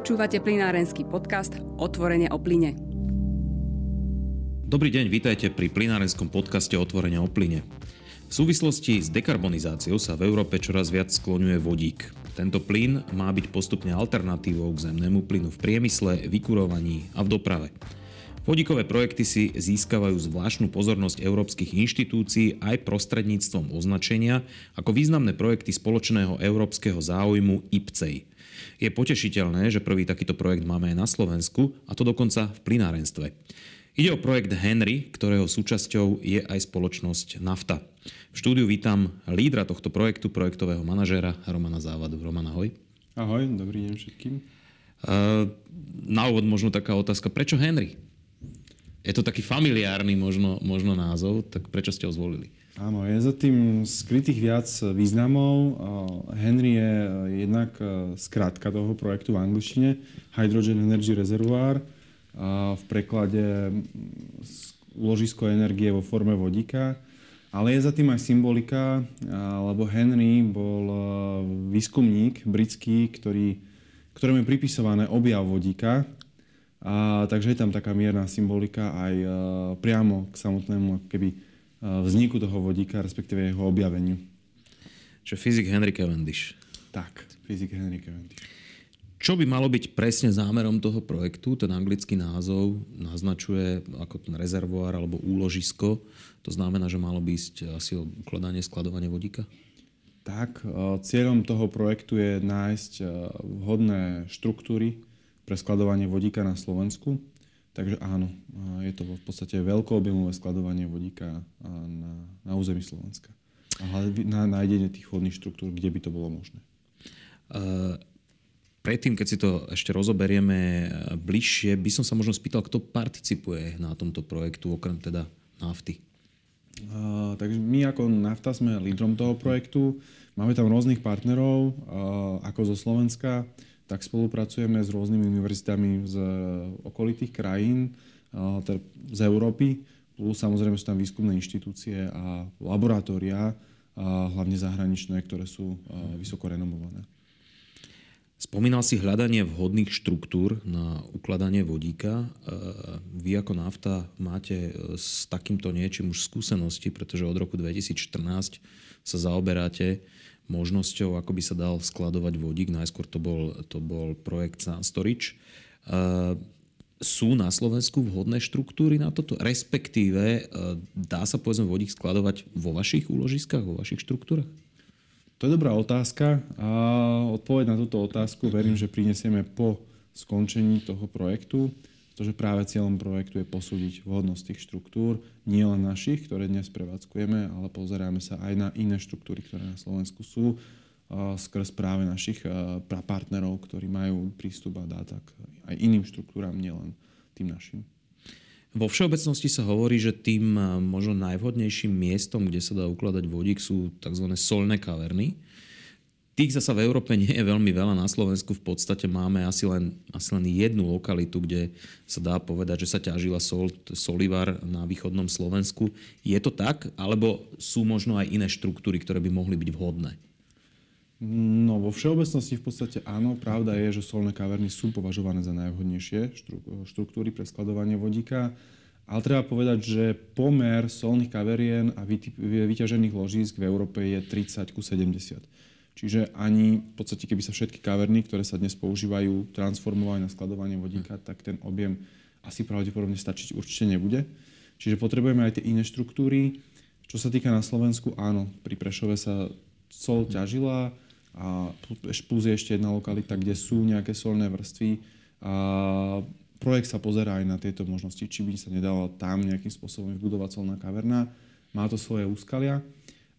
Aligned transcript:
Počúvate 0.00 0.40
plinárenský 0.40 1.04
podcast 1.04 1.60
Otvorenie 1.76 2.32
o 2.32 2.40
plyne. 2.40 2.72
Dobrý 4.64 4.88
deň, 4.88 5.12
vítajte 5.12 5.52
pri 5.52 5.68
plinárenskom 5.68 6.32
podcaste 6.32 6.72
Otvorenie 6.72 7.20
o 7.20 7.28
plyne. 7.28 7.60
V 8.24 8.32
súvislosti 8.32 9.04
s 9.04 9.12
dekarbonizáciou 9.12 10.00
sa 10.00 10.16
v 10.16 10.24
Európe 10.24 10.56
čoraz 10.56 10.88
viac 10.88 11.12
skloňuje 11.12 11.60
vodík. 11.60 12.16
Tento 12.32 12.64
plyn 12.64 13.04
má 13.12 13.28
byť 13.28 13.52
postupne 13.52 13.92
alternatívou 13.92 14.72
k 14.72 14.88
zemnému 14.88 15.28
plynu 15.28 15.52
v 15.52 15.60
priemysle, 15.60 16.32
vykurovaní 16.32 17.12
a 17.12 17.20
v 17.20 17.36
doprave. 17.36 17.68
Vodíkové 18.40 18.88
projekty 18.88 19.22
si 19.28 19.52
získavajú 19.52 20.16
zvláštnu 20.16 20.72
pozornosť 20.72 21.20
európskych 21.20 21.76
inštitúcií 21.76 22.56
aj 22.64 22.88
prostredníctvom 22.88 23.68
označenia 23.76 24.40
ako 24.80 24.96
významné 24.96 25.36
projekty 25.36 25.76
spoločného 25.76 26.40
európskeho 26.40 26.96
záujmu 26.96 27.68
IPCEI. 27.68 28.24
Je 28.80 28.88
potešiteľné, 28.88 29.68
že 29.68 29.84
prvý 29.84 30.08
takýto 30.08 30.32
projekt 30.32 30.64
máme 30.64 30.88
aj 30.88 30.96
na 30.96 31.04
Slovensku, 31.04 31.76
a 31.84 31.92
to 31.92 32.00
dokonca 32.00 32.48
v 32.48 32.58
plinárenstve. 32.64 33.36
Ide 34.00 34.16
o 34.16 34.22
projekt 34.22 34.56
Henry, 34.56 35.12
ktorého 35.12 35.44
súčasťou 35.44 36.24
je 36.24 36.40
aj 36.40 36.64
spoločnosť 36.64 37.44
Nafta. 37.44 37.84
V 38.32 38.36
štúdiu 38.40 38.64
vítam 38.64 39.20
lídra 39.28 39.68
tohto 39.68 39.92
projektu, 39.92 40.32
projektového 40.32 40.80
manažéra 40.80 41.36
Romana 41.44 41.76
Závadu. 41.76 42.16
Roman, 42.16 42.48
ahoj. 42.48 42.72
Ahoj, 43.20 43.44
dobrý 43.52 43.84
deň 43.84 43.94
všetkým. 44.00 44.34
Na 46.08 46.22
úvod 46.32 46.48
možno 46.48 46.72
taká 46.72 46.96
otázka, 46.96 47.28
prečo 47.28 47.60
Henry? 47.60 48.00
Je 49.00 49.16
to 49.16 49.24
taký 49.24 49.40
familiárny 49.40 50.12
možno, 50.12 50.60
možno 50.60 50.92
názov, 50.92 51.48
tak 51.48 51.72
prečo 51.72 51.88
ste 51.88 52.04
ho 52.04 52.12
zvolili? 52.12 52.52
Áno, 52.80 53.04
je 53.04 53.16
za 53.20 53.32
tým 53.36 53.84
skrytých 53.84 54.38
viac 54.40 54.68
významov. 54.96 55.76
Henry 56.32 56.80
je 56.80 56.92
jednak 57.44 57.72
skrátka 58.16 58.72
toho 58.72 58.96
projektu 58.96 59.36
v 59.36 59.42
angličtine, 59.44 60.00
Hydrogen 60.32 60.84
Energy 60.84 61.12
Reservoir, 61.12 61.80
v 62.76 62.82
preklade 62.88 63.74
ložisko 64.96 65.48
energie 65.48 65.92
vo 65.92 66.00
forme 66.00 66.32
vodíka. 66.32 66.96
Ale 67.50 67.74
je 67.74 67.84
za 67.84 67.92
tým 67.92 68.14
aj 68.14 68.20
symbolika, 68.22 69.02
lebo 69.66 69.82
Henry 69.84 70.40
bol 70.46 70.86
výskumník 71.74 72.46
britský, 72.46 73.10
ktorý, 73.10 73.58
ktorému 74.14 74.40
je 74.40 74.50
pripisované 74.56 75.04
objav 75.10 75.42
vodíka. 75.42 76.06
A, 76.80 77.28
takže 77.28 77.52
je 77.52 77.60
tam 77.60 77.68
taká 77.68 77.92
mierna 77.92 78.24
symbolika 78.24 78.96
aj 78.96 79.14
priamo 79.84 80.32
k 80.32 80.34
samotnému 80.40 81.12
keby 81.12 81.36
vzniku 81.80 82.40
toho 82.40 82.60
vodíka, 82.60 83.04
respektíve 83.04 83.52
jeho 83.52 83.64
objaveniu. 83.68 84.16
Čiže 85.24 85.36
fyzik 85.36 85.66
Henry 85.68 85.92
Cavendish. 85.92 86.56
Tak, 86.92 87.28
fyzik 87.44 87.76
Henry 87.76 88.00
Cavendish. 88.00 88.40
Čo 89.20 89.36
by 89.36 89.44
malo 89.44 89.68
byť 89.68 89.92
presne 89.92 90.32
zámerom 90.32 90.80
toho 90.80 91.04
projektu? 91.04 91.52
Ten 91.52 91.68
anglický 91.76 92.16
názov 92.16 92.80
naznačuje 92.96 93.84
ako 94.00 94.16
ten 94.16 94.32
rezervoár 94.32 94.96
alebo 94.96 95.20
úložisko. 95.20 96.00
To 96.40 96.50
znamená, 96.50 96.88
že 96.88 96.96
malo 96.96 97.20
by 97.20 97.36
ísť 97.36 97.76
asi 97.76 98.00
o 98.00 98.08
ukladanie, 98.08 98.64
skladovanie 98.64 99.12
vodíka? 99.12 99.44
Tak, 100.24 100.64
cieľom 101.04 101.44
toho 101.44 101.68
projektu 101.68 102.16
je 102.16 102.40
nájsť 102.40 102.92
vhodné 103.44 104.24
štruktúry 104.32 105.04
pre 105.50 105.58
skladovanie 105.58 106.06
vodíka 106.06 106.46
na 106.46 106.54
Slovensku. 106.54 107.18
Takže 107.74 107.98
áno, 107.98 108.30
je 108.86 108.94
to 108.94 109.02
v 109.02 109.18
podstate 109.26 109.58
veľkoobjemové 109.58 110.30
skladovanie 110.30 110.86
vodíka 110.86 111.42
na, 111.58 112.14
na 112.46 112.54
území 112.54 112.78
Slovenska. 112.86 113.34
A 113.82 114.06
na 114.22 114.46
nájdenie 114.46 114.94
tých 114.94 115.10
vhodných 115.10 115.34
štruktúr, 115.34 115.74
kde 115.74 115.90
by 115.90 115.98
to 115.98 116.14
bolo 116.14 116.30
možné. 116.30 116.62
Uh, 117.50 117.98
predtým, 118.86 119.18
keď 119.18 119.26
si 119.26 119.42
to 119.42 119.66
ešte 119.74 119.90
rozoberieme 119.90 120.86
bližšie, 121.18 121.74
by 121.74 121.90
som 121.90 122.06
sa 122.06 122.14
možno 122.14 122.30
spýtal, 122.30 122.62
kto 122.62 122.78
participuje 122.78 123.74
na 123.82 123.98
tomto 123.98 124.22
projektu, 124.22 124.70
okrem 124.70 125.02
teda 125.02 125.26
nafty. 125.58 125.98
Uh, 126.78 127.34
takže 127.34 127.58
my 127.58 127.90
ako 127.90 128.06
nafta 128.06 128.54
sme 128.54 128.78
lídrom 128.78 129.18
toho 129.18 129.34
projektu. 129.34 129.98
Máme 130.38 130.54
tam 130.54 130.70
rôznych 130.70 131.02
partnerov, 131.02 131.74
uh, 131.74 132.38
ako 132.46 132.70
zo 132.70 132.76
Slovenska, 132.78 133.42
tak 133.90 134.06
spolupracujeme 134.06 134.78
s 134.78 134.94
rôznymi 134.94 135.26
univerzitami 135.26 136.06
z 136.06 136.14
okolitých 136.86 137.34
krajín, 137.34 137.98
teda 138.30 138.78
z 139.10 139.20
Európy, 139.26 139.82
plus 140.14 140.38
samozrejme 140.38 140.78
sú 140.78 140.86
tam 140.86 141.02
výskumné 141.02 141.34
inštitúcie 141.34 142.06
a 142.06 142.46
laboratória, 142.62 143.50
a 143.98 144.30
hlavne 144.30 144.54
zahraničné, 144.54 145.18
ktoré 145.26 145.50
sú 145.50 145.74
vysoko 146.14 146.46
renomované. 146.46 147.02
Spomínal 148.40 148.80
si 148.80 148.96
hľadanie 148.96 149.44
vhodných 149.44 149.92
štruktúr 149.92 150.64
na 150.64 151.04
ukladanie 151.12 151.60
vodíka. 151.60 152.24
Vy 153.12 153.36
ako 153.36 153.52
nafta 153.52 154.08
máte 154.16 154.72
s 154.96 155.28
takýmto 155.28 155.68
niečím 155.74 156.14
už 156.14 156.24
skúsenosti, 156.24 156.88
pretože 156.88 157.28
od 157.28 157.36
roku 157.36 157.60
2014 157.60 158.62
sa 159.04 159.16
zaoberáte 159.20 160.00
možnosťou, 160.50 161.14
ako 161.14 161.30
by 161.30 161.42
sa 161.46 161.54
dal 161.54 161.78
skladovať 161.78 162.34
vodík. 162.36 162.68
Najskôr 162.74 163.06
to 163.06 163.22
bol, 163.22 163.54
to 163.70 163.78
bol 163.78 164.18
projekt 164.18 164.66
Sun 164.66 164.82
Storage. 164.82 165.38
Uh, 165.86 166.34
sú 167.00 167.32
na 167.38 167.48
Slovensku 167.48 168.04
vhodné 168.04 168.42
štruktúry 168.42 169.00
na 169.00 169.08
toto? 169.14 169.38
Respektíve, 169.38 170.50
uh, 170.50 170.76
dá 170.92 171.22
sa 171.24 171.38
povedzme 171.38 171.70
vodík 171.70 171.94
skladovať 171.94 172.50
vo 172.52 172.74
vašich 172.74 173.08
úložiskách, 173.08 173.62
vo 173.62 173.78
vašich 173.78 174.02
štruktúrach? 174.02 174.50
To 175.40 175.48
je 175.48 175.56
dobrá 175.56 175.72
otázka 175.72 176.44
a 176.60 176.68
odpoveď 177.32 177.72
na 177.72 177.76
túto 177.80 177.96
otázku 177.96 178.52
verím, 178.52 178.76
že 178.76 178.92
prinesieme 178.92 179.40
po 179.40 179.80
skončení 180.12 180.84
toho 180.84 181.08
projektu 181.08 181.72
pretože 182.20 182.36
práve 182.36 182.68
cieľom 182.68 183.00
projektu 183.00 183.40
je 183.40 183.48
posúdiť 183.48 184.04
vhodnosť 184.04 184.52
tých 184.52 184.60
štruktúr, 184.68 185.24
nie 185.48 185.64
len 185.64 185.88
našich, 185.88 186.28
ktoré 186.28 186.52
dnes 186.52 186.68
prevádzkujeme, 186.68 187.48
ale 187.48 187.72
pozeráme 187.72 188.20
sa 188.20 188.36
aj 188.44 188.60
na 188.60 188.68
iné 188.76 189.00
štruktúry, 189.00 189.40
ktoré 189.40 189.64
na 189.64 189.80
Slovensku 189.80 190.20
sú, 190.20 190.60
skrz 191.40 191.72
práve 191.72 192.04
našich 192.04 192.44
partnerov, 192.84 193.64
ktorí 193.64 193.88
majú 193.88 194.36
prístup 194.36 194.76
a 194.78 194.84
dáta 194.84 195.16
aj 195.64 195.80
iným 195.80 196.04
štruktúram, 196.04 196.52
nielen 196.52 196.92
tým 197.32 197.56
našim. 197.56 197.88
Vo 198.76 198.92
všeobecnosti 198.92 199.48
sa 199.48 199.64
hovorí, 199.64 199.96
že 199.96 200.12
tým 200.12 200.60
možno 200.76 201.16
najvhodnejším 201.16 201.88
miestom, 201.88 202.52
kde 202.52 202.60
sa 202.60 202.76
dá 202.76 202.84
ukladať 202.84 203.32
vodík, 203.32 203.64
sú 203.64 203.96
tzv. 203.96 204.28
solné 204.36 204.76
kaverny. 204.76 205.40
Tých 206.40 206.56
zasa 206.56 206.72
v 206.72 206.88
Európe 206.88 207.12
nie 207.20 207.36
je 207.36 207.44
veľmi 207.44 207.68
veľa. 207.68 207.92
Na 207.92 208.08
Slovensku 208.08 208.56
v 208.56 208.72
podstate 208.72 209.04
máme 209.04 209.44
asi 209.44 209.68
len, 209.68 209.92
asi 210.08 210.32
len 210.32 210.48
jednu 210.48 210.88
lokalitu, 210.88 211.36
kde 211.36 211.68
sa 212.08 212.16
dá 212.16 212.40
povedať, 212.40 212.88
že 212.88 212.96
sa 212.96 212.96
ťažila 212.96 213.36
sol, 213.36 213.68
solivar 213.92 214.56
na 214.64 214.88
východnom 214.88 215.28
Slovensku. 215.28 215.92
Je 216.24 216.40
to 216.40 216.48
tak? 216.48 216.88
Alebo 216.96 217.44
sú 217.60 217.84
možno 217.84 218.16
aj 218.16 218.32
iné 218.32 218.48
štruktúry, 218.48 218.96
ktoré 219.04 219.20
by 219.20 219.28
mohli 219.28 219.52
byť 219.52 219.68
vhodné? 219.68 220.16
No, 221.68 221.76
vo 221.76 221.92
všeobecnosti 221.92 222.56
v 222.56 222.64
podstate 222.64 222.98
áno. 223.04 223.36
Pravda 223.36 223.76
je, 223.76 224.00
že 224.00 224.08
solné 224.08 224.32
kaverny 224.32 224.72
sú 224.72 224.96
považované 224.96 225.44
za 225.44 225.52
najvhodnejšie 225.52 226.40
štruktúry 226.88 227.36
pre 227.36 227.44
skladovanie 227.44 228.00
vodíka. 228.00 228.48
Ale 229.04 229.20
treba 229.20 229.44
povedať, 229.44 229.84
že 229.84 230.04
pomer 230.16 230.88
solných 230.88 231.28
kaverien 231.28 231.92
a 232.00 232.08
vyťažených 232.08 233.12
ložísk 233.12 233.60
v 233.60 233.68
Európe 233.68 234.00
je 234.00 234.24
30 234.24 234.72
ku 234.72 234.80
70. 234.80 235.68
Čiže 236.00 236.32
ani 236.32 236.80
v 236.80 236.94
podstate, 236.96 237.28
keby 237.28 237.44
sa 237.44 237.52
všetky 237.52 237.84
kaverny, 237.84 238.24
ktoré 238.24 238.40
sa 238.40 238.56
dnes 238.56 238.72
používajú, 238.72 239.52
transformovali 239.52 240.24
na 240.24 240.32
skladovanie 240.32 240.80
vodíka, 240.80 241.20
tak 241.20 241.44
ten 241.44 241.60
objem 241.60 242.00
asi 242.40 242.64
pravdepodobne 242.64 243.20
stačiť 243.20 243.52
určite 243.52 243.84
nebude. 243.84 244.24
Čiže 244.80 244.96
potrebujeme 244.96 245.44
aj 245.44 245.60
tie 245.60 245.68
iné 245.68 245.84
štruktúry. 245.84 246.64
Čo 247.04 247.20
sa 247.20 247.28
týka 247.28 247.52
na 247.52 247.60
Slovensku, 247.60 248.16
áno, 248.16 248.48
pri 248.64 248.80
Prešove 248.80 249.12
sa 249.20 249.52
sol 249.92 250.24
ťažila 250.24 250.88
a 251.36 251.68
plus 252.00 252.48
je 252.48 252.56
ešte 252.56 252.80
jedna 252.80 252.96
lokalita, 252.96 253.36
kde 253.36 253.52
sú 253.52 253.84
nejaké 253.84 254.16
solné 254.16 254.48
vrstvy. 254.48 255.04
A 255.44 255.52
projekt 256.56 256.88
sa 256.88 256.96
pozerá 256.96 257.36
aj 257.38 257.44
na 257.44 257.60
tieto 257.60 257.84
možnosti, 257.84 258.24
či 258.24 258.40
by 258.40 258.56
sa 258.56 258.72
nedala 258.72 259.12
tam 259.20 259.44
nejakým 259.44 259.68
spôsobom 259.68 260.16
vybudovať 260.16 260.56
solná 260.56 260.80
kaverna. 260.80 261.28
Má 261.76 261.84
to 261.92 262.00
svoje 262.00 262.24
úskalia. 262.24 262.80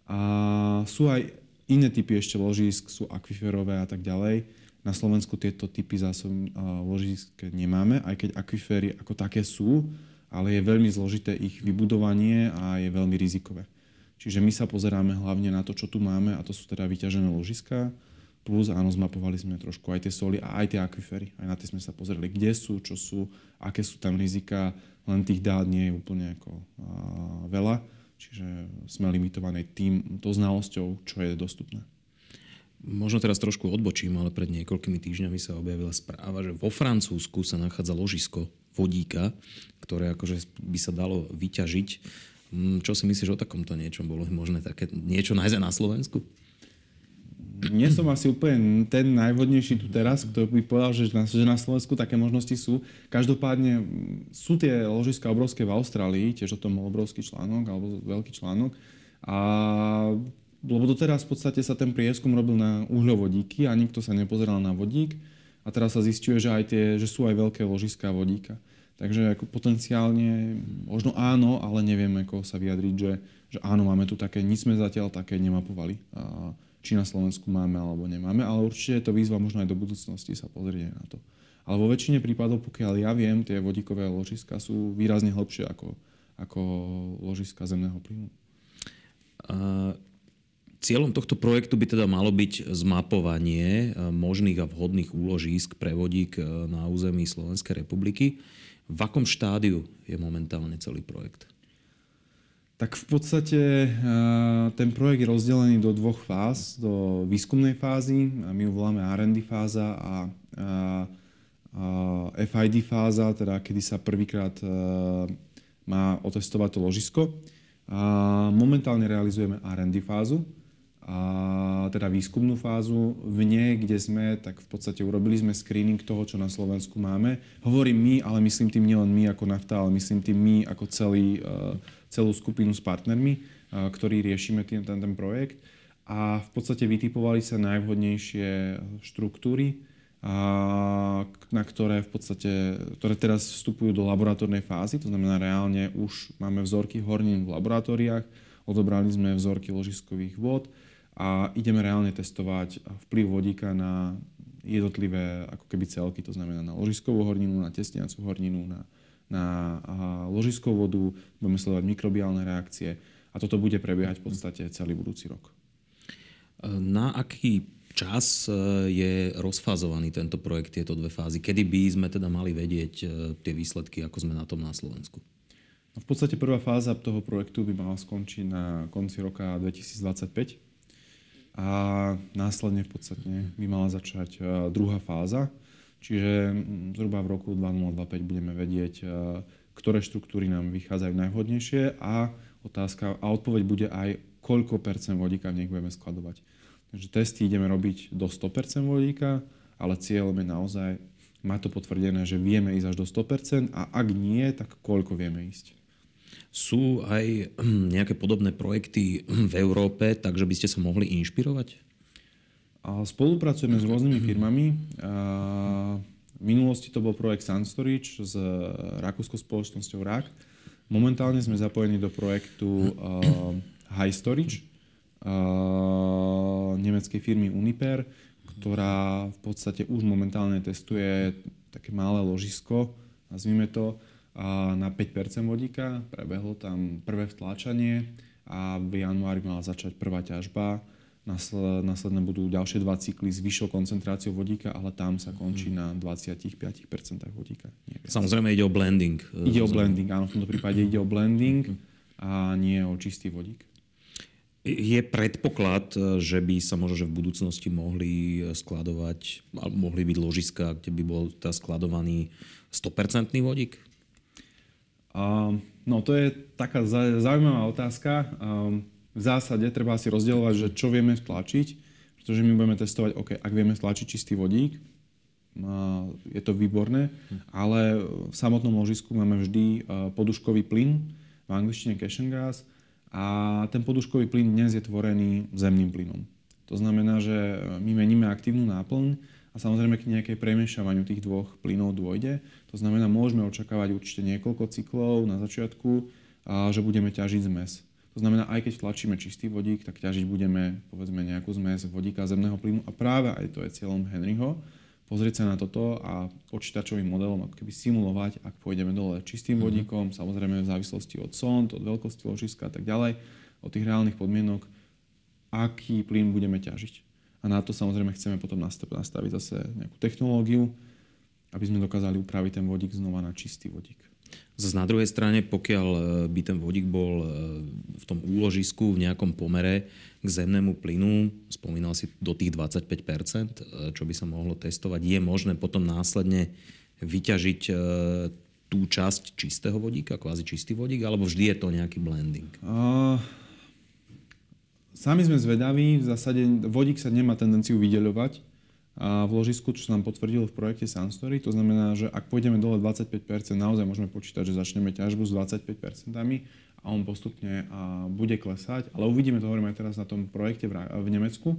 A 0.05 0.85
sú 0.85 1.09
aj 1.09 1.40
Iné 1.71 1.87
typy 1.87 2.19
ešte 2.19 2.35
ložisk 2.35 2.91
sú 2.91 3.07
akviferové 3.07 3.79
a 3.79 3.87
tak 3.87 4.03
ďalej. 4.03 4.43
Na 4.83 4.91
Slovensku 4.91 5.39
tieto 5.39 5.71
typy 5.71 5.95
zásob 5.95 6.27
ložisk 6.83 7.31
nemáme, 7.47 8.03
aj 8.03 8.27
keď 8.27 8.29
akviféry 8.35 8.87
ako 8.99 9.15
také 9.15 9.39
sú, 9.47 9.87
ale 10.27 10.59
je 10.59 10.67
veľmi 10.67 10.91
zložité 10.91 11.31
ich 11.31 11.63
vybudovanie 11.63 12.51
a 12.51 12.75
je 12.83 12.91
veľmi 12.91 13.15
rizikové. 13.15 13.63
Čiže 14.19 14.43
my 14.43 14.51
sa 14.51 14.67
pozeráme 14.67 15.15
hlavne 15.15 15.47
na 15.47 15.63
to, 15.63 15.71
čo 15.71 15.87
tu 15.87 16.03
máme, 16.03 16.35
a 16.35 16.43
to 16.43 16.51
sú 16.51 16.67
teda 16.67 16.83
vyťažené 16.91 17.31
ložiska, 17.31 17.87
plus 18.43 18.67
áno, 18.67 18.91
zmapovali 18.91 19.39
sme 19.39 19.55
trošku 19.55 19.95
aj 19.95 20.09
tie 20.09 20.13
soli 20.13 20.43
a 20.43 20.59
aj 20.59 20.75
tie 20.75 20.79
akviféry. 20.81 21.31
Aj 21.39 21.47
na 21.47 21.55
tie 21.55 21.71
sme 21.71 21.79
sa 21.79 21.95
pozreli, 21.95 22.27
kde 22.27 22.51
sú, 22.51 22.83
čo 22.83 22.99
sú, 22.99 23.31
aké 23.63 23.79
sú 23.79 23.95
tam 23.95 24.19
rizika, 24.19 24.75
len 25.07 25.23
tých 25.23 25.39
dát 25.39 25.63
nie 25.63 25.87
je 25.87 25.95
úplne 25.95 26.35
ako, 26.35 26.51
a, 26.51 26.61
veľa 27.47 28.00
Čiže 28.21 28.45
sme 28.85 29.09
limitovaní 29.09 29.65
tým, 29.65 30.21
to 30.21 30.29
znalosťou, 30.29 31.01
čo 31.09 31.15
je 31.25 31.33
dostupné. 31.33 31.81
Možno 32.81 33.17
teraz 33.17 33.41
trošku 33.41 33.69
odbočím, 33.69 34.17
ale 34.21 34.29
pred 34.29 34.49
niekoľkými 34.49 35.01
týždňami 35.01 35.37
sa 35.41 35.57
objavila 35.57 35.89
správa, 35.89 36.45
že 36.45 36.53
vo 36.53 36.69
Francúzsku 36.69 37.41
sa 37.41 37.57
nachádza 37.57 37.97
ložisko 37.97 38.45
vodíka, 38.77 39.33
ktoré 39.81 40.13
akože 40.13 40.45
by 40.61 40.77
sa 40.77 40.93
dalo 40.93 41.25
vyťažiť. 41.33 41.89
Mm, 42.53 42.85
čo 42.85 42.93
si 42.93 43.09
myslíš 43.09 43.33
o 43.33 43.41
takomto 43.41 43.73
niečom? 43.73 44.05
Bolo 44.05 44.25
možné 44.29 44.61
také 44.61 44.85
niečo 44.93 45.33
nájsť 45.33 45.57
na 45.57 45.73
Slovensku? 45.73 46.21
Nie 47.69 47.89
som 47.93 48.09
asi 48.09 48.31
úplne 48.31 48.89
ten 48.89 49.05
najvhodnejší 49.13 49.77
tu 49.77 49.87
teraz, 49.91 50.25
kto 50.25 50.49
by 50.49 50.65
povedal, 50.65 50.91
že 50.97 51.13
na, 51.13 51.29
že 51.29 51.45
na 51.45 51.59
Slovensku 51.59 51.93
také 51.93 52.17
možnosti 52.17 52.57
sú. 52.57 52.81
Každopádne 53.13 53.85
sú 54.33 54.57
tie 54.57 54.87
ložiska 54.89 55.29
obrovské 55.29 55.61
v 55.61 55.75
Austrálii, 55.77 56.33
tiež 56.33 56.57
o 56.57 56.61
tom 56.61 56.81
bol 56.81 56.89
obrovský 56.89 57.21
článok, 57.21 57.63
alebo 57.69 58.01
veľký 58.01 58.33
článok. 58.33 58.73
A 59.21 59.37
lebo 60.61 60.85
doteraz 60.85 61.25
v 61.25 61.33
podstate 61.33 61.61
sa 61.65 61.73
ten 61.73 61.89
prieskum 61.89 62.37
robil 62.37 62.53
na 62.53 62.85
uhľovodíky 62.85 63.65
a 63.65 63.73
nikto 63.73 63.97
sa 63.97 64.13
nepozeral 64.13 64.61
na 64.61 64.77
vodík. 64.77 65.17
A 65.65 65.73
teraz 65.73 65.97
sa 65.97 66.05
zistuje, 66.05 66.37
že, 66.37 66.53
aj 66.53 66.63
tie, 66.69 66.85
že 67.01 67.09
sú 67.09 67.25
aj 67.25 67.37
veľké 67.37 67.61
ložiská 67.65 68.13
vodíka. 68.13 68.57
Takže 69.01 69.33
ako 69.33 69.49
potenciálne 69.49 70.61
možno 70.85 71.17
áno, 71.17 71.57
ale 71.65 71.81
neviem 71.81 72.13
ako 72.21 72.45
sa 72.45 72.61
vyjadriť, 72.61 72.95
že, 72.97 73.13
že 73.57 73.59
áno, 73.65 73.89
máme 73.89 74.05
tu 74.05 74.13
také, 74.13 74.45
nic 74.45 74.61
sme 74.61 74.77
zatiaľ 74.77 75.09
také 75.09 75.41
nemapovali. 75.41 75.97
A 76.13 76.53
či 76.81 76.97
na 76.97 77.05
Slovensku 77.05 77.47
máme 77.49 77.77
alebo 77.77 78.09
nemáme, 78.09 78.41
ale 78.41 78.65
určite 78.65 79.01
je 79.01 79.05
to 79.09 79.15
výzva 79.15 79.37
možno 79.37 79.61
aj 79.61 79.69
do 79.69 79.77
budúcnosti 79.77 80.33
sa 80.33 80.49
pozrieť 80.49 80.93
na 80.93 81.05
to. 81.09 81.17
Ale 81.69 81.77
vo 81.77 81.87
väčšine 81.93 82.17
prípadov, 82.19 82.65
pokiaľ 82.65 83.05
ja 83.05 83.13
viem, 83.13 83.45
tie 83.45 83.61
vodíkové 83.61 84.09
ložiska 84.09 84.57
sú 84.57 84.97
výrazne 84.97 85.29
hlbšie 85.29 85.69
ako, 85.69 85.93
ako 86.41 86.59
ložiska 87.21 87.69
zemného 87.69 88.01
plynu. 88.01 88.27
Uh, 89.45 89.93
cieľom 90.81 91.13
tohto 91.13 91.37
projektu 91.37 91.77
by 91.77 91.85
teda 91.85 92.09
malo 92.09 92.33
byť 92.33 92.73
zmapovanie 92.73 93.93
možných 94.09 94.65
a 94.65 94.69
vhodných 94.69 95.13
úložísk 95.13 95.77
pre 95.77 95.93
vodík 95.93 96.41
na 96.67 96.89
území 96.89 97.29
Slovenskej 97.29 97.85
republiky. 97.85 98.41
V 98.89 98.99
akom 98.99 99.23
štádiu 99.23 99.85
je 100.09 100.17
momentálne 100.17 100.75
celý 100.81 101.05
projekt? 101.05 101.45
Tak 102.81 102.97
v 102.97 103.05
podstate 103.13 103.61
eh, 103.61 103.89
ten 104.73 104.89
projekt 104.89 105.21
je 105.21 105.29
rozdelený 105.29 105.77
do 105.77 105.93
dvoch 105.93 106.17
fáz. 106.17 106.81
Do 106.81 107.21
výskumnej 107.29 107.77
fázy, 107.77 108.25
my 108.33 108.57
ju 108.57 108.71
voláme 108.73 109.05
R&D 109.05 109.45
fáza 109.45 110.01
a, 110.01 110.25
a 110.57 110.67
FID 112.41 112.81
fáza, 112.81 113.29
teda 113.37 113.61
kedy 113.61 113.81
sa 113.85 114.01
prvýkrát 114.01 114.51
má 115.87 116.19
otestovať 116.25 116.69
to 116.75 116.79
ložisko. 116.83 117.21
Momentálne 118.51 119.07
realizujeme 119.07 119.63
R&D 119.63 120.03
fázu, 120.03 120.43
teda 121.87 122.11
výskumnú 122.11 122.59
fázu. 122.59 123.15
V 123.23 123.39
nej, 123.47 123.79
kde 123.79 123.95
sme, 123.95 124.35
tak 124.35 124.59
v 124.59 124.67
podstate 124.67 124.99
urobili 124.99 125.39
sme 125.39 125.55
screening 125.55 126.03
toho, 126.03 126.27
čo 126.27 126.35
na 126.35 126.51
Slovensku 126.51 126.99
máme. 126.99 127.39
Hovorím 127.63 127.97
my, 128.03 128.15
ale 128.27 128.43
myslím 128.43 128.67
tým 128.67 128.83
nielen 128.83 129.07
my 129.07 129.31
ako 129.31 129.47
nafta, 129.47 129.79
ale 129.79 129.95
myslím 129.95 130.19
tým 130.19 130.37
my 130.43 130.55
ako 130.67 130.83
celý 130.91 131.39
celú 132.11 132.35
skupinu 132.35 132.75
s 132.75 132.83
partnermi, 132.83 133.39
ktorí 133.71 134.19
riešime 134.19 134.67
ten, 134.67 134.83
ten, 134.83 134.99
ten 134.99 135.13
projekt. 135.15 135.57
A 136.11 136.43
v 136.43 136.49
podstate 136.51 136.83
vytipovali 136.83 137.39
sa 137.39 137.55
najvhodnejšie 137.55 138.77
štruktúry, 138.99 139.79
a, 140.21 141.25
na 141.49 141.63
ktoré 141.65 142.03
v 142.05 142.09
podstate, 142.11 142.51
ktoré 142.99 143.17
teraz 143.17 143.47
vstupujú 143.57 143.89
do 143.95 144.05
laboratórnej 144.05 144.61
fázy, 144.61 145.01
to 145.01 145.09
znamená 145.09 145.41
reálne 145.41 145.89
už 145.97 146.35
máme 146.37 146.61
vzorky 146.61 147.01
hornín 147.01 147.47
v 147.47 147.57
laboratóriách, 147.57 148.27
odobrali 148.69 149.09
sme 149.09 149.33
vzorky 149.33 149.73
ložiskových 149.73 150.37
vod 150.37 150.69
a 151.17 151.49
ideme 151.57 151.81
reálne 151.81 152.13
testovať 152.13 152.85
vplyv 153.09 153.25
vodíka 153.33 153.73
na 153.73 154.13
jednotlivé 154.61 155.49
ako 155.49 155.65
keby 155.65 155.85
celky, 155.89 156.21
to 156.21 156.37
znamená 156.37 156.61
na 156.61 156.77
ložiskovú 156.77 157.25
horninu, 157.25 157.57
na 157.57 157.73
tesniacu 157.73 158.21
horninu, 158.21 158.61
na 158.69 158.85
na 159.31 159.79
ložiskovú 160.27 160.85
vodu, 160.85 161.03
budeme 161.39 161.57
sledovať 161.57 161.85
mikrobiálne 161.87 162.43
reakcie 162.43 162.99
a 163.31 163.39
toto 163.39 163.55
bude 163.55 163.79
prebiehať 163.79 164.19
v 164.19 164.25
podstate 164.27 164.67
celý 164.75 164.91
budúci 164.91 165.31
rok. 165.31 165.49
Na 166.67 167.15
aký 167.15 167.65
čas 167.93 168.47
e, 168.47 168.53
je 168.89 169.13
rozfázovaný 169.37 170.11
tento 170.11 170.39
projekt, 170.39 170.73
tieto 170.79 170.95
dve 170.95 171.11
fázy? 171.11 171.43
Kedy 171.43 171.63
by 171.67 171.81
sme 171.91 172.07
teda 172.07 172.31
mali 172.31 172.55
vedieť 172.55 172.93
e, 173.03 173.07
tie 173.39 173.53
výsledky, 173.53 174.01
ako 174.01 174.17
sme 174.23 174.33
na 174.33 174.47
tom 174.47 174.63
na 174.63 174.71
Slovensku? 174.71 175.19
No 175.91 175.99
v 175.99 176.07
podstate 176.07 176.39
prvá 176.39 176.57
fáza 176.57 176.95
toho 176.95 177.19
projektu 177.19 177.67
by 177.67 177.75
mala 177.75 177.99
skončiť 177.99 178.45
na 178.47 178.87
konci 178.95 179.19
roka 179.19 179.59
2025 179.59 180.55
a 181.59 181.67
následne 182.31 182.87
v 182.87 182.91
podstate 182.95 183.51
by 183.59 183.65
mala 183.67 183.91
začať 183.91 184.39
e, 184.39 184.71
druhá 184.71 185.03
fáza, 185.03 185.51
Čiže 186.01 186.51
mm, 186.51 186.97
zhruba 186.97 187.21
v 187.21 187.31
roku 187.37 187.53
2025 187.53 188.25
budeme 188.25 188.51
vedieť, 188.57 188.93
e, 189.01 189.05
ktoré 189.77 190.01
štruktúry 190.01 190.49
nám 190.49 190.73
vychádzajú 190.73 191.13
najvhodnejšie 191.13 192.01
a 192.01 192.33
otázka 192.65 193.21
a 193.21 193.25
odpoveď 193.29 193.63
bude 193.63 193.87
aj, 193.87 194.17
koľko 194.41 194.81
percent 194.81 195.21
vodíka 195.21 195.53
v 195.53 195.63
nich 195.63 195.69
budeme 195.69 195.93
skladovať. 195.93 196.41
Takže 196.91 197.07
testy 197.07 197.47
ideme 197.47 197.69
robiť 197.69 198.11
do 198.11 198.27
100% 198.27 198.83
vodíka, 198.83 199.45
ale 199.77 199.95
cieľom 199.95 200.35
je 200.35 200.45
naozaj 200.45 200.91
mať 201.41 201.59
to 201.65 201.69
potvrdené, 201.73 202.25
že 202.25 202.37
vieme 202.37 202.73
ísť 202.77 202.93
až 202.93 202.95
do 203.01 203.05
100% 203.05 203.73
a 203.73 203.89
ak 203.89 204.07
nie, 204.13 204.45
tak 204.53 204.77
koľko 204.81 205.17
vieme 205.17 205.45
ísť. 205.49 205.73
Sú 206.51 207.05
aj 207.07 207.55
hm, 207.55 207.93
nejaké 207.93 208.13
podobné 208.17 208.51
projekty 208.51 209.23
hm, 209.23 209.49
v 209.49 209.53
Európe, 209.61 210.17
takže 210.17 210.45
by 210.45 210.55
ste 210.57 210.67
sa 210.67 210.83
mohli 210.83 211.09
inšpirovať? 211.21 211.90
Spolupracujeme 212.81 213.77
s 213.77 213.85
rôznymi 213.85 214.19
firmami. 214.25 214.65
V 216.37 216.43
minulosti 216.43 216.89
to 216.89 216.97
bol 216.97 217.13
projekt 217.13 217.45
Sun 217.45 217.61
Storage 217.61 218.17
s 218.25 218.33
rakúskou 218.97 219.37
spoločnosťou 219.37 220.01
RAK. 220.01 220.25
Momentálne 220.89 221.37
sme 221.39 221.55
zapojení 221.55 222.01
do 222.01 222.11
projektu 222.11 222.91
uh, 222.91 223.55
High 223.95 224.11
Storage 224.11 224.59
uh, 225.23 226.75
nemeckej 226.75 227.21
firmy 227.23 227.47
Uniper, 227.47 228.03
ktorá 228.59 229.29
v 229.31 229.39
podstate 229.39 229.87
už 229.87 230.03
momentálne 230.03 230.59
testuje 230.59 231.31
také 231.71 231.95
malé 231.95 232.19
ložisko, 232.19 232.91
nazvime 233.31 233.71
to, 233.71 233.95
na 234.75 234.87
5% 234.87 235.43
vodíka. 235.43 236.03
Prebehlo 236.07 236.55
tam 236.55 237.03
prvé 237.03 237.27
vtláčanie 237.27 238.15
a 238.47 238.79
v 238.79 239.03
januári 239.03 239.43
mala 239.43 239.63
začať 239.63 239.95
prvá 239.95 240.23
ťažba 240.23 240.79
Následne 241.21 242.17
budú 242.25 242.49
ďalšie 242.49 242.81
dva 242.81 242.97
cykly 242.97 243.29
s 243.29 243.45
vyššou 243.45 243.69
koncentráciou 243.69 244.33
vodíka, 244.33 244.73
ale 244.73 244.89
tam 244.89 245.21
sa 245.21 245.29
končí 245.29 245.69
na 245.69 245.93
25% 245.93 246.89
vodíka. 247.37 247.69
Samozrejme 248.09 248.49
ide 248.49 248.65
o 248.65 248.73
blending. 248.73 249.21
E, 249.29 249.53
ide 249.53 249.61
o 249.61 249.69
blending, 249.69 250.09
áno, 250.09 250.25
v 250.25 250.33
tomto 250.33 250.49
prípade 250.49 250.81
ide 250.81 250.97
o 250.97 251.05
blending 251.05 251.77
a 252.17 252.57
nie 252.57 252.81
o 252.81 252.97
čistý 252.97 253.29
vodík. 253.29 253.61
Je 254.65 254.97
predpoklad, 255.05 255.93
e, 255.93 256.17
že 256.17 256.41
by 256.41 256.57
sa 256.57 256.73
možno 256.73 257.05
že 257.05 257.05
v 257.05 257.13
budúcnosti 257.13 257.69
mohli 257.69 258.41
skladovať, 258.57 259.45
alebo 259.61 259.77
mohli 259.77 260.01
byť 260.01 260.17
ložiska, 260.17 260.65
kde 260.81 260.89
by 260.89 261.03
bol 261.05 261.29
teda 261.37 261.53
skladovaný 261.53 262.33
100% 262.73 263.29
vodík? 263.45 263.77
Uh, 265.13 265.59
no 265.85 266.01
to 266.01 266.17
je 266.17 266.33
taká 266.57 266.81
zaujímavá 267.21 267.67
otázka. 267.69 268.31
Uh, 268.39 268.81
v 269.11 269.21
zásade 269.21 269.67
treba 269.71 269.99
si 269.99 270.07
rozdielovať, 270.07 270.53
že 270.55 270.67
čo 270.71 270.87
vieme 270.87 271.15
stlačiť, 271.15 271.67
pretože 272.21 272.45
my 272.45 272.53
budeme 272.53 272.77
testovať, 272.77 273.11
OK, 273.17 273.29
ak 273.35 273.51
vieme 273.51 273.73
stlačiť 273.75 274.05
čistý 274.07 274.37
vodík, 274.37 274.77
je 276.31 276.41
to 276.41 276.55
výborné, 276.55 277.11
ale 277.51 277.99
v 278.31 278.35
samotnom 278.35 278.71
ložisku 278.71 279.11
máme 279.11 279.43
vždy 279.43 279.83
poduškový 280.15 280.63
plyn, 280.63 281.11
v 281.47 281.51
angličtine 281.51 281.99
and 281.99 282.31
gas, 282.31 282.63
a 283.11 283.67
ten 283.67 283.83
poduškový 283.83 284.31
plyn 284.31 284.55
dnes 284.55 284.71
je 284.71 284.79
tvorený 284.79 285.51
zemným 285.51 285.91
plynom. 285.91 286.23
To 286.71 286.79
znamená, 286.79 287.19
že 287.19 287.59
my 287.83 287.91
meníme 287.91 288.31
aktívnu 288.31 288.63
náplň 288.63 289.19
a 289.51 289.59
samozrejme 289.59 289.99
k 289.99 290.07
nejakej 290.07 290.39
premiešavaniu 290.39 291.03
tých 291.03 291.19
dvoch 291.19 291.59
plynov 291.59 291.99
dôjde. 291.99 292.39
To 292.71 292.79
znamená, 292.79 293.11
môžeme 293.11 293.43
očakávať 293.43 293.91
určite 293.91 294.23
niekoľko 294.23 294.71
cyklov 294.71 295.27
na 295.27 295.35
začiatku, 295.43 296.07
že 296.71 296.79
budeme 296.79 297.11
ťažiť 297.11 297.51
zmes. 297.51 297.83
To 298.11 298.19
znamená, 298.19 298.43
aj 298.51 298.67
keď 298.67 298.83
tlačíme 298.83 299.15
čistý 299.15 299.47
vodík, 299.47 299.87
tak 299.87 299.95
ťažiť 299.95 300.27
budeme 300.27 300.83
povedzme 300.91 301.23
nejakú 301.23 301.47
zmes 301.55 301.87
vodíka 301.87 302.27
zemného 302.27 302.59
plynu 302.59 302.83
a 302.83 302.91
práve 302.91 303.31
aj 303.31 303.55
to 303.55 303.63
je 303.63 303.71
cieľom 303.71 304.03
Henryho, 304.11 304.59
pozrieť 305.07 305.43
sa 305.43 305.45
na 305.47 305.55
toto 305.55 305.99
a 306.03 306.27
počítačovým 306.51 307.07
modelom 307.07 307.47
ako 307.47 307.55
keby 307.55 307.71
simulovať, 307.71 308.43
ak 308.43 308.55
pôjdeme 308.59 308.91
dole 308.91 309.23
čistým 309.23 309.59
mm-hmm. 309.59 309.67
vodíkom, 309.67 310.05
samozrejme 310.11 310.63
v 310.63 310.71
závislosti 310.71 311.23
od 311.23 311.31
sond, 311.31 311.71
od 311.71 311.83
veľkosti 311.83 312.27
ložiska 312.27 312.67
a 312.67 312.71
tak 312.71 312.83
ďalej, 312.83 313.15
od 313.63 313.69
tých 313.71 313.87
reálnych 313.87 314.19
podmienok, 314.19 314.63
aký 315.51 316.03
plyn 316.03 316.35
budeme 316.35 316.59
ťažiť. 316.59 317.03
A 317.43 317.51
na 317.51 317.63
to 317.63 317.71
samozrejme 317.75 318.11
chceme 318.15 318.39
potom 318.39 318.59
nastaviť 318.59 319.31
zase 319.35 319.55
nejakú 319.75 319.99
technológiu, 319.99 320.71
aby 321.51 321.63
sme 321.67 321.83
dokázali 321.83 322.15
upraviť 322.19 322.59
ten 322.59 322.65
vodík 322.67 322.95
znova 322.95 323.19
na 323.19 323.35
čistý 323.35 323.67
vodík. 323.67 324.10
Zase 324.61 324.77
na 324.77 324.85
druhej 324.85 325.09
strane, 325.09 325.41
pokiaľ 325.41 325.87
e, 325.89 325.99
by 326.29 326.41
ten 326.45 326.57
vodík 326.61 326.85
bol 326.85 327.25
e, 327.25 327.27
v 327.97 328.03
tom 328.05 328.21
úložisku 328.21 328.93
v 328.93 329.09
nejakom 329.09 329.33
pomere 329.33 329.89
k 330.21 330.27
zemnému 330.29 330.77
plynu, 330.77 331.33
spomínal 331.49 331.97
si 331.97 332.13
do 332.21 332.37
tých 332.37 332.53
25%, 332.53 333.97
čo 333.97 334.03
by 334.05 334.13
sa 334.13 334.29
mohlo 334.29 334.53
testovať, 334.53 335.01
je 335.01 335.17
možné 335.17 335.57
potom 335.57 335.81
následne 335.81 336.53
vyťažiť 337.01 337.73
tú 338.71 338.87
časť 338.87 339.35
čistého 339.35 339.75
vodíka, 339.75 340.15
kvázi 340.15 340.47
čistý 340.47 340.71
vodík, 340.71 341.03
alebo 341.03 341.27
vždy 341.27 341.51
je 341.51 341.55
to 341.59 341.67
nejaký 341.75 341.99
blending? 341.99 342.47
Uh, 342.63 343.19
sami 344.95 345.27
sme 345.27 345.35
zvedaví, 345.35 345.99
v 345.99 346.05
zásade 346.07 346.39
vodík 346.71 346.95
sa 346.95 347.11
nemá 347.11 347.35
tendenciu 347.35 347.75
vydeľovať, 347.75 348.39
v 349.01 349.31
ložisku, 349.33 349.73
čo 349.73 349.89
sa 349.89 349.97
nám 349.97 350.05
potvrdilo 350.05 350.45
v 350.45 350.53
projekte 350.53 350.85
Sunstory. 350.85 351.41
To 351.41 351.49
znamená, 351.49 351.97
že 351.97 352.05
ak 352.05 352.29
pôjdeme 352.29 352.61
dole 352.61 352.77
25%, 352.77 353.57
naozaj 353.57 353.81
môžeme 353.89 354.05
počítať, 354.05 354.45
že 354.45 354.53
začneme 354.53 354.93
ťažbu 354.93 355.25
s 355.25 355.33
25% 355.33 356.13
a 356.81 356.85
on 356.85 357.01
postupne 357.01 357.65
bude 358.13 358.37
klesať. 358.37 358.93
Ale 358.93 359.09
uvidíme, 359.09 359.41
to 359.41 359.49
hovoríme 359.49 359.73
aj 359.73 359.77
teraz 359.81 359.97
na 359.97 360.05
tom 360.05 360.29
projekte 360.29 360.69
v, 360.69 361.09
Nemecku, 361.09 361.57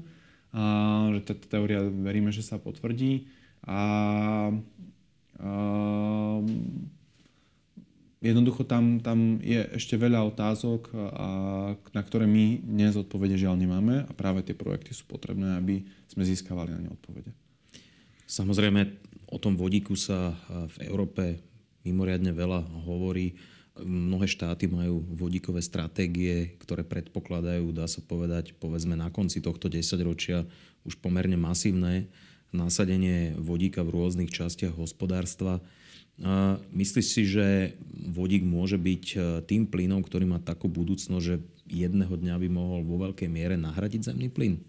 že 1.11 1.20
tá 1.26 1.34
teória 1.34 1.82
veríme, 1.82 2.30
že 2.30 2.46
sa 2.46 2.62
potvrdí. 2.62 3.26
A 3.66 4.54
Jednoducho 8.22 8.62
tam, 8.62 9.02
tam 9.02 9.42
je 9.42 9.66
ešte 9.74 9.98
veľa 9.98 10.22
otázok, 10.30 10.94
a, 10.94 11.28
na 11.74 12.02
ktoré 12.06 12.30
my 12.30 12.62
dnes 12.62 12.94
odpovede 12.94 13.34
žiaľ 13.34 13.58
nemáme 13.58 14.06
a 14.06 14.12
práve 14.14 14.46
tie 14.46 14.54
projekty 14.54 14.94
sú 14.94 15.10
potrebné, 15.10 15.58
aby 15.58 15.82
sme 16.06 16.22
získavali 16.22 16.70
na 16.70 16.86
ne 16.86 16.94
odpovede. 16.94 17.34
Samozrejme, 18.30 18.80
o 19.26 19.42
tom 19.42 19.58
vodíku 19.58 19.98
sa 19.98 20.38
v 20.48 20.76
Európe 20.86 21.42
mimoriadne 21.82 22.30
veľa 22.30 22.62
hovorí. 22.86 23.34
Mnohé 23.82 24.30
štáty 24.30 24.70
majú 24.70 25.02
vodíkové 25.18 25.58
stratégie, 25.58 26.54
ktoré 26.62 26.86
predpokladajú, 26.86 27.74
dá 27.74 27.90
sa 27.90 28.04
povedať, 28.04 28.54
povedzme 28.54 28.94
na 28.94 29.10
konci 29.10 29.42
tohto 29.42 29.66
desaťročia 29.66 30.46
už 30.86 31.00
pomerne 31.02 31.34
masívne 31.34 32.06
nasadenie 32.52 33.35
vodíka 33.40 33.80
v 33.82 33.97
rôznych 33.97 34.30
častiach 34.30 34.76
hospodárstva. 34.76 35.64
Myslíš 36.71 37.06
si, 37.09 37.23
že 37.25 37.75
vodík 38.12 38.44
môže 38.44 38.76
byť 38.76 39.04
e, 39.16 39.18
tým 39.49 39.64
plynom, 39.64 40.04
ktorý 40.04 40.28
má 40.28 40.38
takú 40.38 40.68
budúcnosť, 40.68 41.25
že 41.25 41.40
jedného 41.66 42.12
dňa 42.12 42.37
by 42.37 42.49
mohol 42.52 42.85
vo 42.85 43.09
veľkej 43.09 43.26
miere 43.32 43.56
nahradiť 43.56 44.12
zemný 44.12 44.28
plyn? 44.28 44.61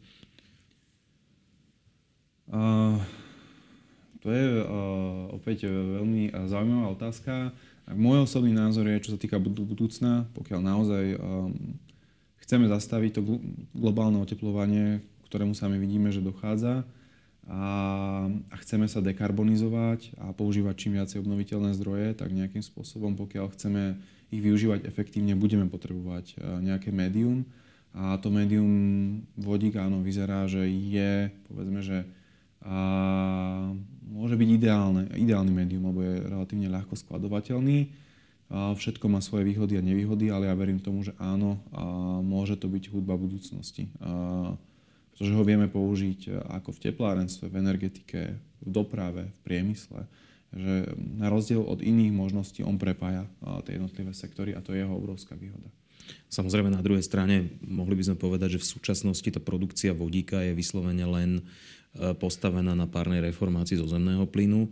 Uh, 2.48 2.96
to 4.24 4.32
je 4.32 4.46
uh, 4.62 5.36
opäť 5.36 5.68
veľmi 5.68 6.32
zaujímavá 6.48 6.96
otázka. 6.96 7.52
Môj 7.92 8.24
osobný 8.24 8.56
názor 8.56 8.88
je, 8.88 9.04
čo 9.04 9.13
sa 9.13 9.20
týka 9.20 9.36
budúcna, 9.42 10.24
pokiaľ 10.32 10.60
naozaj 10.63 11.06
um, 11.20 11.52
chceme 12.40 12.72
zastaviť 12.72 13.20
to 13.20 13.22
globálne 13.75 14.24
oteplovanie, 14.24 15.04
ktorému 15.28 15.52
sami 15.52 15.75
vidíme, 15.75 16.08
že 16.13 16.24
dochádza, 16.24 16.88
a, 17.44 17.62
a 18.32 18.56
chceme 18.64 18.88
sa 18.88 19.04
dekarbonizovať 19.04 20.16
a 20.16 20.32
používať 20.32 20.76
čím 20.80 20.96
viacej 20.96 21.20
obnoviteľné 21.20 21.76
zdroje, 21.76 22.16
tak 22.16 22.32
nejakým 22.32 22.64
spôsobom, 22.64 23.20
pokiaľ 23.20 23.52
chceme 23.52 24.00
ich 24.32 24.40
využívať 24.40 24.88
efektívne, 24.88 25.36
budeme 25.36 25.68
potrebovať 25.68 26.34
e, 26.34 26.64
nejaké 26.64 26.96
médium. 26.96 27.44
A 27.94 28.18
to 28.18 28.34
médium 28.34 28.72
vodík, 29.38 29.78
áno, 29.78 30.02
vyzerá, 30.02 30.48
že 30.48 30.66
je, 30.66 31.30
povedzme, 31.52 31.84
že 31.84 32.08
a, 32.64 33.76
môže 34.08 34.40
byť 34.40 34.50
ideálne, 34.50 35.04
ideálny 35.12 35.52
médium, 35.52 35.92
lebo 35.92 36.00
je 36.00 36.24
relatívne 36.24 36.72
ľahko 36.72 36.96
skladovateľný. 36.96 37.92
A 38.54 38.72
všetko 38.72 39.10
má 39.12 39.20
svoje 39.20 39.50
výhody 39.50 39.76
a 39.76 39.84
nevýhody, 39.84 40.32
ale 40.32 40.48
ja 40.48 40.56
verím 40.56 40.80
tomu, 40.80 41.04
že 41.04 41.12
áno, 41.20 41.60
a 41.76 41.84
môže 42.24 42.56
to 42.56 42.72
byť 42.72 42.88
hudba 42.88 43.20
budúcnosti. 43.20 43.92
A, 44.00 44.56
pretože 45.13 45.38
ho 45.38 45.46
vieme 45.46 45.70
použiť 45.70 46.20
e, 46.25 46.29
ako 46.58 46.74
v 46.74 46.82
teplárenstve, 46.89 47.46
v 47.53 47.60
energetike, 47.62 48.20
v 48.65 48.70
doprave, 48.74 49.29
v 49.29 49.39
priemysle. 49.46 50.10
Že 50.53 50.74
na 51.22 51.29
rozdiel 51.29 51.62
od 51.62 51.86
iných 51.86 52.13
možností 52.13 52.65
on 52.65 52.82
prepája 52.82 53.29
e, 53.29 53.29
tie 53.62 53.77
jednotlivé 53.77 54.17
sektory 54.17 54.58
a 54.58 54.60
to 54.65 54.74
je 54.74 54.82
jeho 54.82 54.98
obrovská 54.98 55.38
výhoda. 55.38 55.70
Samozrejme, 56.34 56.74
na 56.74 56.82
druhej 56.82 57.05
strane 57.05 57.62
mohli 57.62 57.93
by 57.93 58.10
sme 58.10 58.17
povedať, 58.17 58.58
že 58.58 58.63
v 58.65 58.72
súčasnosti 58.74 59.29
tá 59.29 59.38
produkcia 59.38 59.93
vodíka 59.93 60.41
je 60.41 60.58
vyslovene 60.58 61.05
len 61.05 61.32
e, 61.38 61.41
postavená 62.17 62.74
na 62.74 62.89
párnej 62.89 63.22
reformácii 63.22 63.77
zo 63.77 63.86
zemného 63.86 64.25
plynu. 64.25 64.65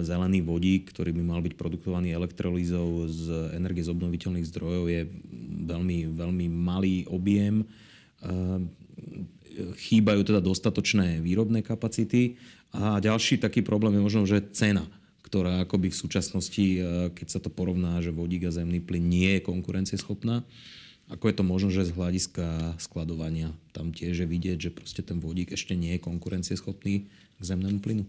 Zelený 0.00 0.40
vodík, 0.48 0.96
ktorý 0.96 1.12
by 1.12 1.22
mal 1.28 1.44
byť 1.44 1.60
produkovaný 1.60 2.16
elektrolízou 2.16 3.04
z 3.10 3.52
energie 3.52 3.84
z 3.84 3.92
obnoviteľných 3.92 4.48
zdrojov, 4.48 4.88
je 4.88 5.02
veľmi, 5.68 6.08
veľmi 6.08 6.46
malý 6.48 7.04
objem 7.10 7.68
chýbajú 9.76 10.20
teda 10.24 10.40
dostatočné 10.40 11.20
výrobné 11.20 11.62
kapacity. 11.62 12.40
A 12.72 12.98
ďalší 12.98 13.36
taký 13.36 13.60
problém 13.60 14.00
je 14.00 14.02
možno, 14.04 14.22
že 14.24 14.40
cena, 14.56 14.88
ktorá 15.24 15.64
akoby 15.64 15.92
v 15.92 16.00
súčasnosti, 16.00 16.66
e, 16.76 16.78
keď 17.12 17.26
sa 17.28 17.40
to 17.40 17.52
porovná, 17.52 18.00
že 18.00 18.12
vodík 18.12 18.48
a 18.48 18.52
zemný 18.52 18.80
plyn 18.80 19.04
nie 19.04 19.36
je 19.36 19.44
konkurencieschopná. 19.44 20.44
Ako 21.12 21.28
je 21.28 21.36
to 21.36 21.44
možno, 21.44 21.68
že 21.68 21.88
z 21.88 21.96
hľadiska 21.96 22.76
skladovania 22.80 23.52
tam 23.76 23.92
tiež 23.92 24.24
je 24.24 24.28
vidieť, 24.28 24.58
že 24.68 24.70
proste 24.72 25.04
ten 25.04 25.20
vodík 25.20 25.52
ešte 25.52 25.76
nie 25.76 25.96
je 25.96 26.04
konkurencieschopný 26.04 27.04
k 27.36 27.42
zemnému 27.42 27.84
plynu? 27.84 28.04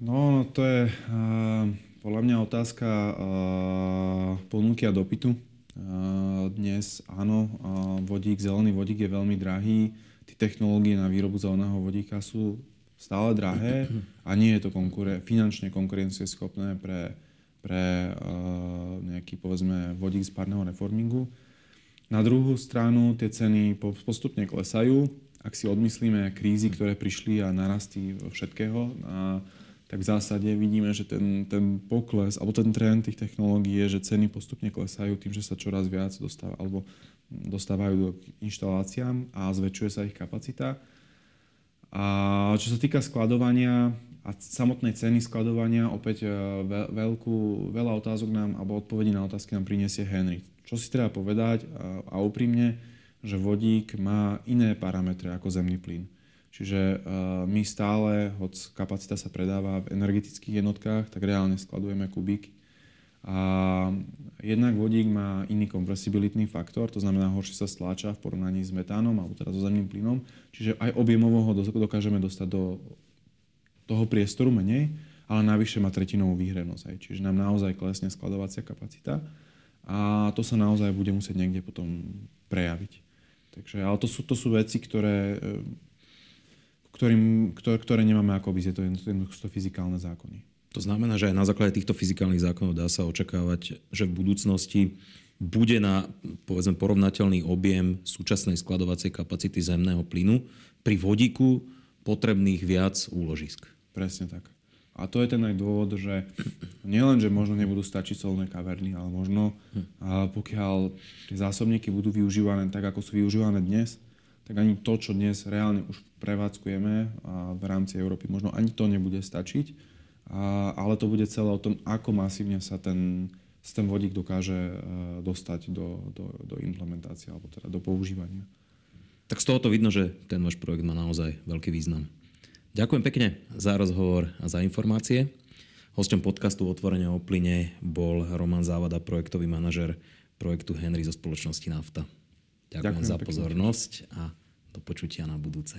No, 0.00 0.40
no 0.40 0.42
to 0.48 0.64
je 0.64 0.80
uh, 0.88 1.68
podľa 2.00 2.20
mňa 2.24 2.36
otázka 2.42 2.88
uh, 2.88 4.30
ponuky 4.48 4.88
a 4.88 4.92
dopytu. 4.96 5.36
Uh, 5.72 6.48
dnes 6.56 7.04
áno, 7.06 7.48
uh, 7.48 7.96
vodík, 8.04 8.40
zelený 8.40 8.72
vodík 8.72 9.04
je 9.04 9.10
veľmi 9.12 9.36
drahý 9.36 9.92
tie 10.32 10.48
technológie 10.48 10.96
na 10.96 11.12
výrobu 11.12 11.36
zeleného 11.36 11.76
vodíka 11.84 12.24
sú 12.24 12.56
stále 12.96 13.36
drahé 13.36 13.90
a 14.24 14.32
nie 14.32 14.56
je 14.56 14.64
to 14.64 14.70
konkuren- 14.72 15.20
finančne 15.20 15.68
konkurencieschopné 15.68 16.80
pre, 16.80 17.12
pre 17.60 18.14
uh, 18.14 18.96
nejaký, 19.02 19.36
povedzme, 19.36 19.92
vodík 20.00 20.24
z 20.24 20.32
párneho 20.32 20.64
reformingu. 20.64 21.28
Na 22.08 22.24
druhú 22.24 22.54
stranu 22.56 23.12
tie 23.18 23.28
ceny 23.28 23.76
postupne 23.80 24.48
klesajú. 24.48 25.10
Ak 25.42 25.58
si 25.58 25.66
odmyslíme 25.66 26.30
krízy, 26.38 26.70
ktoré 26.70 26.94
prišli 26.94 27.42
a 27.42 27.50
narastí 27.50 28.14
všetkého, 28.30 28.94
a, 29.02 29.42
tak 29.90 29.98
v 30.00 30.08
zásade 30.08 30.48
vidíme, 30.54 30.94
že 30.94 31.02
ten, 31.02 31.44
ten 31.50 31.82
pokles 31.82 32.38
alebo 32.38 32.54
ten 32.54 32.70
trend 32.70 33.10
tých 33.10 33.18
technológií 33.18 33.82
je, 33.82 33.98
že 33.98 34.14
ceny 34.14 34.30
postupne 34.30 34.70
klesajú 34.70 35.18
tým, 35.18 35.34
že 35.34 35.42
sa 35.42 35.58
čoraz 35.58 35.90
viac 35.90 36.14
dostáva, 36.16 36.54
alebo 36.62 36.86
dostávajú 37.48 38.16
k 38.16 38.22
inštaláciám 38.44 39.32
a 39.32 39.52
zväčšuje 39.52 39.90
sa 39.90 40.06
ich 40.06 40.16
kapacita. 40.16 40.76
A 41.92 42.04
čo 42.56 42.72
sa 42.72 42.78
týka 42.80 43.04
skladovania 43.04 43.92
a 44.22 44.30
samotnej 44.38 44.94
ceny 44.94 45.18
skladovania, 45.18 45.90
opäť 45.90 46.24
e, 46.24 46.30
veľkú, 46.88 47.68
veľa 47.74 47.92
otázok 47.98 48.30
nám, 48.30 48.50
alebo 48.56 48.78
odpovedí 48.78 49.10
na 49.10 49.26
otázky 49.26 49.58
nám 49.58 49.66
priniesie 49.66 50.06
Henry. 50.06 50.46
Čo 50.62 50.78
si 50.78 50.88
treba 50.88 51.10
povedať 51.10 51.66
a, 51.74 52.16
a 52.16 52.16
úprimne, 52.22 52.78
že 53.20 53.34
vodík 53.36 53.98
má 53.98 54.38
iné 54.46 54.78
parametre 54.78 55.30
ako 55.34 55.50
zemný 55.50 55.76
plyn. 55.76 56.06
Čiže 56.52 57.00
uh, 57.00 57.48
my 57.48 57.64
stále, 57.64 58.28
hoď 58.36 58.76
kapacita 58.76 59.16
sa 59.16 59.32
predáva 59.32 59.80
v 59.80 59.96
energetických 59.96 60.60
jednotkách, 60.60 61.08
tak 61.08 61.24
reálne 61.24 61.56
skladujeme 61.56 62.12
kubíky 62.12 62.52
a 63.22 63.38
jednak 64.42 64.74
vodík 64.74 65.06
má 65.06 65.46
iný 65.46 65.70
kompresibilitný 65.70 66.50
faktor, 66.50 66.90
to 66.90 66.98
znamená 66.98 67.30
horšie 67.30 67.54
sa 67.54 67.70
stláča 67.70 68.18
v 68.18 68.22
porovnaní 68.22 68.66
s 68.66 68.74
metánom 68.74 69.14
alebo 69.14 69.38
teda 69.38 69.54
so 69.54 69.62
zemným 69.62 69.86
plynom, 69.86 70.18
čiže 70.50 70.74
aj 70.82 70.98
objemovo 70.98 71.38
ho 71.46 71.52
dokážeme 71.54 72.18
dostať 72.18 72.50
do 72.50 72.82
toho 73.86 74.04
priestoru 74.10 74.50
menej, 74.50 74.90
ale 75.30 75.46
navyše 75.46 75.78
má 75.78 75.94
tretinovú 75.94 76.34
výhrenosť. 76.34 76.84
Aj. 76.90 76.96
Čiže 76.98 77.22
nám 77.22 77.38
naozaj 77.38 77.78
klesne 77.78 78.10
skladovacia 78.10 78.66
kapacita 78.66 79.22
a 79.86 80.30
to 80.34 80.42
sa 80.42 80.58
naozaj 80.58 80.90
bude 80.90 81.14
musieť 81.14 81.38
niekde 81.38 81.62
potom 81.62 82.02
prejaviť. 82.50 82.92
Takže, 83.52 83.84
ale 83.84 83.96
to 84.02 84.08
sú, 84.10 84.26
to 84.26 84.34
sú 84.34 84.50
veci, 84.56 84.80
ktoré, 84.82 85.38
ktorým, 86.90 87.54
ktoré, 87.54 87.76
ktoré 87.78 88.02
nemáme 88.02 88.34
ako 88.34 88.50
by 88.50 88.60
je 88.64 88.74
to 88.74 88.82
jednoducho 88.82 89.46
fyzikálne 89.46 90.00
zákony. 90.00 90.51
To 90.72 90.80
znamená, 90.80 91.20
že 91.20 91.28
aj 91.28 91.36
na 91.36 91.44
základe 91.44 91.76
týchto 91.76 91.92
fyzikálnych 91.92 92.40
zákonov 92.40 92.72
dá 92.72 92.88
sa 92.88 93.04
očakávať, 93.04 93.80
že 93.92 94.04
v 94.08 94.16
budúcnosti 94.16 94.80
bude 95.36 95.76
na 95.82 96.08
povedzme, 96.46 96.78
porovnateľný 96.78 97.44
objem 97.44 98.00
súčasnej 98.06 98.56
skladovacej 98.56 99.10
kapacity 99.12 99.58
zemného 99.58 100.06
plynu 100.06 100.46
pri 100.80 100.94
vodíku 100.96 101.66
potrebných 102.06 102.62
viac 102.62 102.96
úložisk. 103.10 103.66
Presne 103.92 104.30
tak. 104.30 104.48
A 104.92 105.08
to 105.08 105.24
je 105.24 105.32
ten 105.32 105.40
aj 105.40 105.56
dôvod, 105.56 105.96
že 105.96 106.28
nielen, 106.84 107.16
že 107.16 107.32
možno 107.32 107.56
nebudú 107.56 107.80
stačiť 107.80 108.12
solné 108.12 108.44
kaverny, 108.44 108.92
ale 108.92 109.08
možno 109.08 109.56
pokiaľ 110.36 110.92
tie 111.32 111.36
zásobníky 111.36 111.88
budú 111.88 112.12
využívané 112.12 112.68
tak, 112.68 112.92
ako 112.92 113.00
sú 113.00 113.16
využívané 113.16 113.64
dnes, 113.64 113.96
tak 114.44 114.60
ani 114.60 114.76
to, 114.76 114.94
čo 115.00 115.16
dnes 115.16 115.48
reálne 115.48 115.82
už 115.88 115.96
prevádzkujeme 116.20 116.94
v 117.56 117.62
rámci 117.64 117.96
Európy, 117.96 118.28
možno 118.28 118.52
ani 118.52 118.68
to 118.68 118.84
nebude 118.84 119.24
stačiť 119.24 119.90
a, 120.32 120.72
ale 120.74 120.96
to 120.96 121.06
bude 121.06 121.28
celé 121.28 121.52
o 121.52 121.60
tom, 121.60 121.76
ako 121.84 122.16
masívne 122.16 122.58
sa 122.58 122.80
ten 122.80 123.28
ten 123.62 123.86
vodík 123.86 124.10
dokáže 124.10 124.58
dostať 125.22 125.70
do, 125.70 126.10
do, 126.10 126.34
do 126.42 126.58
implementácie 126.58 127.30
alebo 127.30 127.46
teda 127.46 127.70
do 127.70 127.78
používania. 127.78 128.42
Tak 129.30 129.38
z 129.38 129.46
tohoto 129.46 129.70
vidno, 129.70 129.94
že 129.94 130.10
ten 130.26 130.42
váš 130.42 130.58
projekt 130.58 130.82
má 130.82 130.98
naozaj 130.98 131.38
veľký 131.46 131.70
význam. 131.70 132.10
Ďakujem 132.74 133.02
pekne 133.06 133.38
za 133.54 133.78
rozhovor 133.78 134.34
a 134.42 134.50
za 134.50 134.66
informácie. 134.66 135.30
Hosťom 135.94 136.24
podcastu 136.26 136.66
Otvorenia 136.66 137.14
o 137.14 137.22
plyne 137.22 137.70
bol 137.78 138.26
Roman 138.34 138.66
Závada, 138.66 138.98
projektový 138.98 139.46
manažer 139.46 139.94
projektu 140.42 140.74
Henry 140.74 141.06
zo 141.06 141.14
spoločnosti 141.14 141.68
Nafta. 141.70 142.02
Ďakujem, 142.74 142.82
Ďakujem 142.82 143.06
za 143.06 143.16
pekne. 143.20 143.28
pozornosť 143.30 143.90
a 144.16 144.22
do 144.74 144.80
počutia 144.82 145.22
na 145.30 145.38
budúce. 145.38 145.78